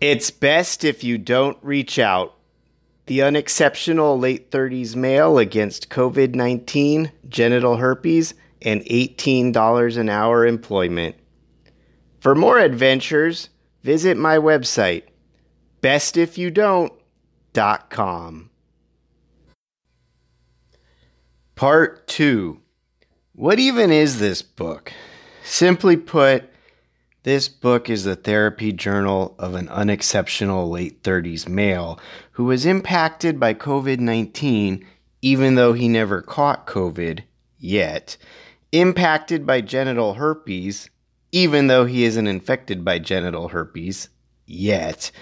[0.00, 2.34] It's best if you don't reach out.
[3.04, 8.32] The unexceptional late 30s male against COVID 19, genital herpes,
[8.62, 11.16] and $18 an hour employment.
[12.20, 13.50] For more adventures,
[13.82, 15.02] visit my website,
[15.82, 18.50] bestifyoudont.com.
[21.56, 22.58] Part 2
[23.34, 24.94] What even is this book?
[25.42, 26.49] Simply put,
[27.22, 32.00] this book is the therapy journal of an unexceptional late 30s male
[32.32, 34.86] who was impacted by COVID 19
[35.22, 37.20] even though he never caught COVID
[37.58, 38.16] yet,
[38.72, 40.88] impacted by genital herpes
[41.32, 44.08] even though he isn't infected by genital herpes
[44.46, 45.12] yet,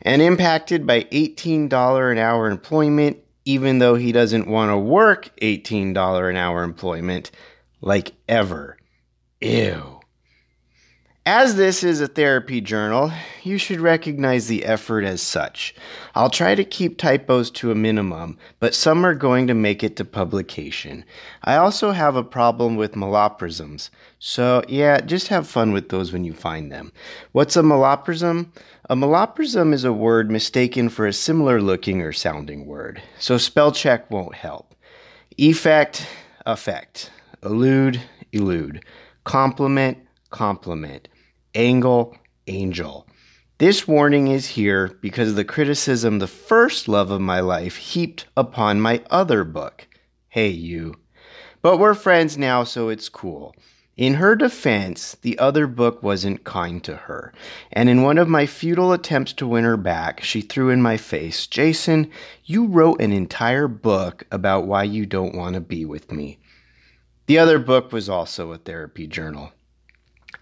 [0.00, 6.30] and impacted by $18 an hour employment even though he doesn't want to work $18
[6.30, 7.30] an hour employment
[7.80, 8.76] like ever.
[9.40, 10.01] Ew.
[11.24, 13.12] As this is a therapy journal,
[13.44, 15.72] you should recognize the effort as such.
[16.16, 19.94] I'll try to keep typos to a minimum, but some are going to make it
[19.96, 21.04] to publication.
[21.44, 26.24] I also have a problem with malapropisms, so yeah, just have fun with those when
[26.24, 26.90] you find them.
[27.30, 28.48] What's a malapropism?
[28.90, 33.70] A malapropism is a word mistaken for a similar looking or sounding word, so spell
[33.70, 34.74] check won't help.
[35.38, 36.04] Effect,
[36.46, 37.12] effect.
[37.44, 38.00] Elude,
[38.32, 38.84] elude.
[39.22, 39.98] Complement,
[40.30, 41.06] compliment
[41.54, 43.06] angle, angel.
[43.58, 48.80] This warning is here because the criticism the first love of my life heaped upon
[48.80, 49.86] my other book.
[50.28, 50.96] Hey, you.
[51.60, 53.54] But we're friends now, so it's cool.
[53.96, 57.32] In her defense, the other book wasn't kind to her,
[57.70, 60.96] and in one of my futile attempts to win her back, she threw in my
[60.96, 62.10] face, Jason,
[62.44, 66.38] you wrote an entire book about why you don't want to be with me.
[67.26, 69.52] The other book was also a therapy journal.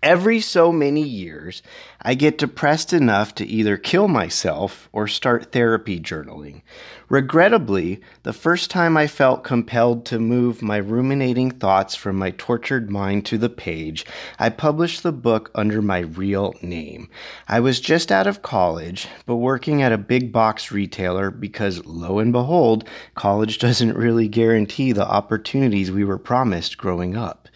[0.03, 1.62] Every so many years,
[2.01, 6.62] I get depressed enough to either kill myself or start therapy journaling.
[7.11, 12.91] Regrettably, the first time I felt compelled to move my ruminating thoughts from my tortured
[12.91, 14.07] mind to the page,
[14.39, 17.11] I published the book under my real name.
[17.47, 22.20] I was just out of college, but working at a big box retailer because, lo
[22.20, 27.48] and behold, college doesn't really guarantee the opportunities we were promised growing up.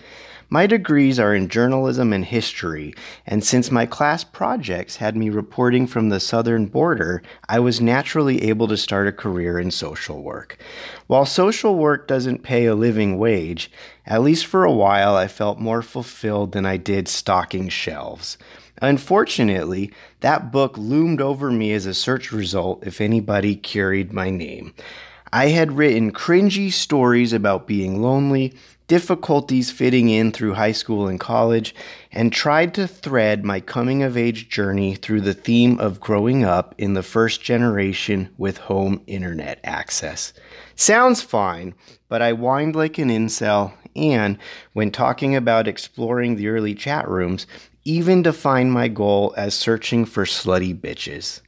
[0.51, 2.95] My degrees are in journalism and history,
[3.27, 8.43] and since my class projects had me reporting from the southern border, I was naturally
[8.45, 10.59] able to start a career in social work.
[11.07, 13.71] While social work doesn't pay a living wage,
[14.07, 18.37] at least for a while I felt more fulfilled than I did stocking shelves.
[18.83, 24.75] Unfortunately, that book loomed over me as a search result if anybody queried my name.
[25.33, 28.55] I had written cringy stories about being lonely,
[28.87, 31.75] difficulties fitting in through high school and college,
[32.13, 36.75] and tried to thread my coming of age journey through the theme of growing up
[36.79, 40.33] in the first generation with home internet access.
[40.77, 41.75] Sounds fine,
[42.09, 44.39] but I whined like an incel, and
[44.73, 47.47] when talking about exploring the early chat rooms,
[47.85, 51.41] even defined my goal as searching for slutty bitches.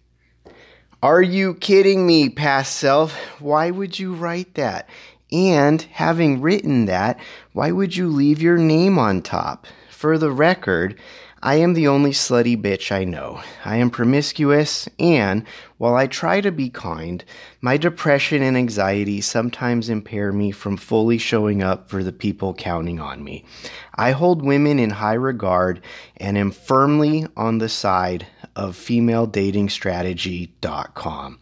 [1.02, 3.14] Are you kidding me, past self?
[3.40, 4.88] Why would you write that?
[5.36, 7.20] And having written that,
[7.52, 9.66] why would you leave your name on top?
[9.90, 10.98] For the record,
[11.42, 13.42] I am the only slutty bitch I know.
[13.62, 15.44] I am promiscuous, and
[15.76, 17.22] while I try to be kind,
[17.60, 22.98] my depression and anxiety sometimes impair me from fully showing up for the people counting
[22.98, 23.44] on me.
[23.94, 25.82] I hold women in high regard
[26.16, 28.26] and am firmly on the side
[28.56, 31.38] of FemaleDatingStrategy.com.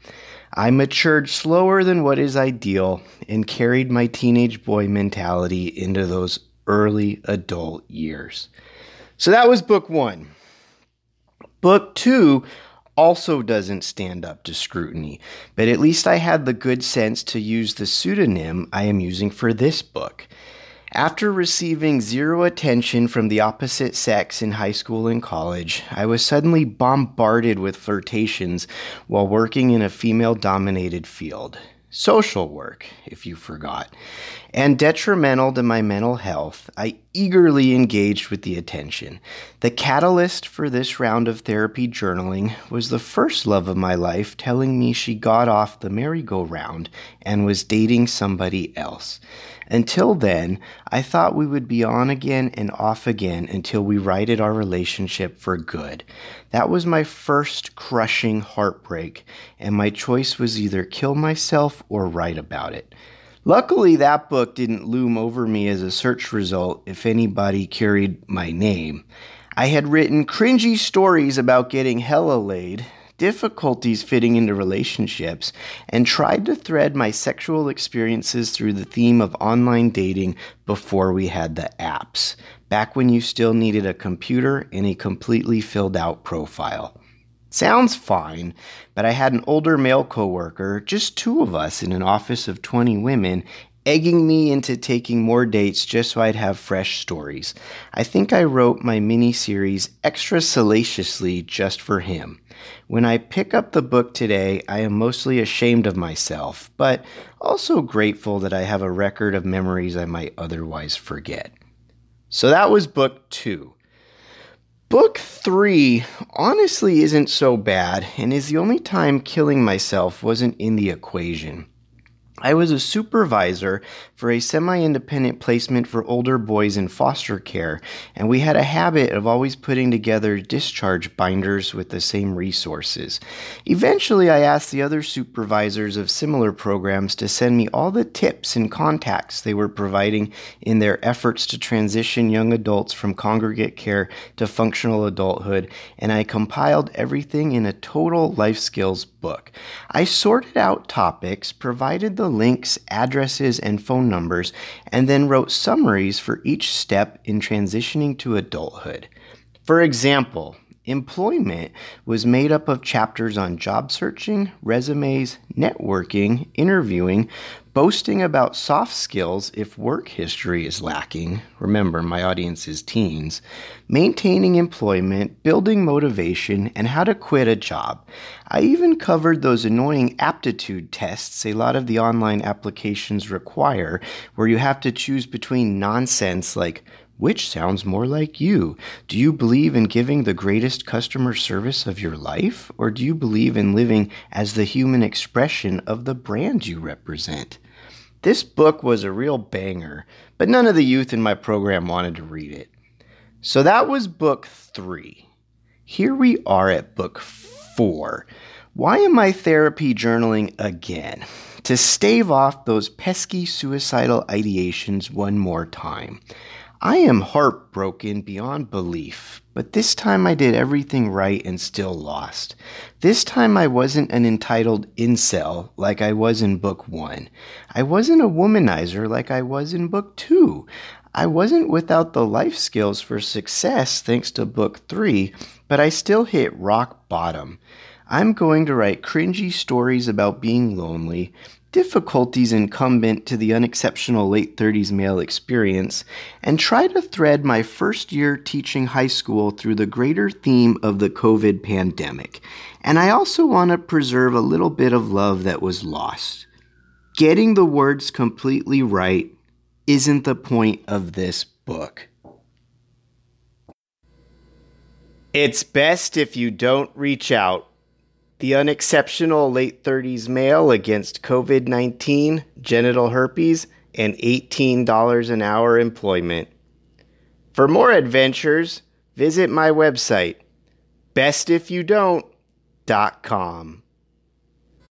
[0.57, 6.39] I matured slower than what is ideal and carried my teenage boy mentality into those
[6.69, 8.49] early adult years.
[9.17, 10.29] So that was book one.
[11.61, 12.45] Book two
[12.97, 15.19] also doesn't stand up to scrutiny,
[15.57, 19.31] but at least I had the good sense to use the pseudonym I am using
[19.31, 20.29] for this book.
[20.97, 26.25] After receiving zero attention from the opposite sex in high school and college, I was
[26.25, 28.69] suddenly bombarded with flirtations
[29.09, 31.59] while working in a female dominated field.
[31.97, 33.95] Social work, if you forgot.
[34.53, 39.21] And detrimental to my mental health, I eagerly engaged with the attention.
[39.61, 44.37] The catalyst for this round of therapy journaling was the first love of my life
[44.37, 46.91] telling me she got off the merry-go-round
[47.23, 49.21] and was dating somebody else.
[49.69, 50.59] Until then,
[50.89, 55.39] I thought we would be on again and off again until we righted our relationship
[55.39, 56.05] for good.
[56.51, 59.25] That was my first crushing heartbreak,
[59.59, 62.95] and my choice was either kill myself or write about it.
[63.47, 68.51] Luckily, that book didn't loom over me as a search result if anybody carried my
[68.51, 69.05] name.
[69.57, 72.87] I had written cringy stories about getting hella laid,
[73.19, 75.53] difficulties fitting into relationships,
[75.89, 80.37] and tried to thread my sexual experiences through the theme of online dating
[80.67, 82.37] before we had the apps,
[82.69, 86.99] back when you still needed a computer and a completely filled out profile.
[87.55, 88.53] Sounds fine,
[88.97, 92.63] but I had an older male coworker, just two of us in an office of
[92.63, 93.45] 20 women,
[93.87, 97.55] egging me into taking more dates just so I'd have fresh stories.
[97.93, 102.41] I think I wrote my mini series extra salaciously just for him.
[102.89, 107.05] When I pick up the book today, I am mostly ashamed of myself, but
[107.41, 111.53] also grateful that I have a record of memories I might otherwise forget.
[112.29, 113.74] So that was book two.
[114.89, 120.77] Book three honestly isn't so bad and is the only time killing myself wasn't in
[120.77, 121.67] the equation.
[122.45, 123.81] I was a supervisor
[124.15, 127.81] for a semi independent placement for older boys in foster care,
[128.15, 133.19] and we had a habit of always putting together discharge binders with the same resources.
[133.65, 138.57] Eventually, I asked the other supervisors of similar programs to send me all the tips
[138.57, 140.31] and contacts they were providing
[140.61, 146.25] in their efforts to transition young adults from congregate care to functional adulthood, and I
[146.25, 149.51] compiled everything in a total life skills book.
[149.91, 154.53] I sorted out topics, provided the links, addresses, and phone numbers,
[154.89, 159.09] and then wrote summaries for each step in transitioning to adulthood.
[159.65, 161.73] For example, employment
[162.05, 167.29] was made up of chapters on job searching, resumes, networking, interviewing,
[167.75, 171.43] boasting about soft skills if work history is lacking.
[171.59, 173.43] Remember, my audience is teens.
[173.89, 178.07] Maintaining employment, building motivation, and how to quit a job.
[178.47, 184.01] I even covered those annoying aptitude tests a lot of the online applications require,
[184.37, 186.85] where you have to choose between nonsense like
[187.17, 188.77] which sounds more like you?
[189.07, 192.73] Do you believe in giving the greatest customer service of your life?
[192.77, 197.59] Or do you believe in living as the human expression of the brand you represent?
[198.25, 200.07] This book was a real banger,
[200.39, 202.71] but none of the youth in my program wanted to read it.
[203.43, 205.29] So that was book three.
[205.85, 208.27] Here we are at book four.
[208.73, 211.27] Why am I therapy journaling again?
[211.65, 216.21] To stave off those pesky suicidal ideations one more time.
[216.87, 222.57] I am heartbroken beyond belief, but this time I did everything right and still lost.
[223.01, 227.31] This time I wasn't an entitled incel like I was in book one.
[227.75, 230.67] I wasn't a womanizer like I was in book two.
[231.15, 235.33] I wasn't without the life skills for success thanks to book three,
[235.69, 237.61] but I still hit rock bottom.
[238.09, 241.33] I'm going to write cringy stories about being lonely,
[241.73, 246.05] difficulties incumbent to the unexceptional late 30s male experience
[246.43, 250.99] and try to thread my first year teaching high school through the greater theme of
[250.99, 252.41] the COVID pandemic.
[252.83, 256.47] And I also want to preserve a little bit of love that was lost.
[257.17, 259.31] Getting the words completely right
[259.87, 262.09] isn't the point of this book.
[265.33, 267.69] It's best if you don't reach out
[268.41, 276.49] the unexceptional late 30s male against COVID 19, genital herpes, and $18 an hour employment.
[277.53, 278.83] For more adventures,
[279.15, 280.39] visit my website,
[281.15, 283.84] bestifyoudont.com.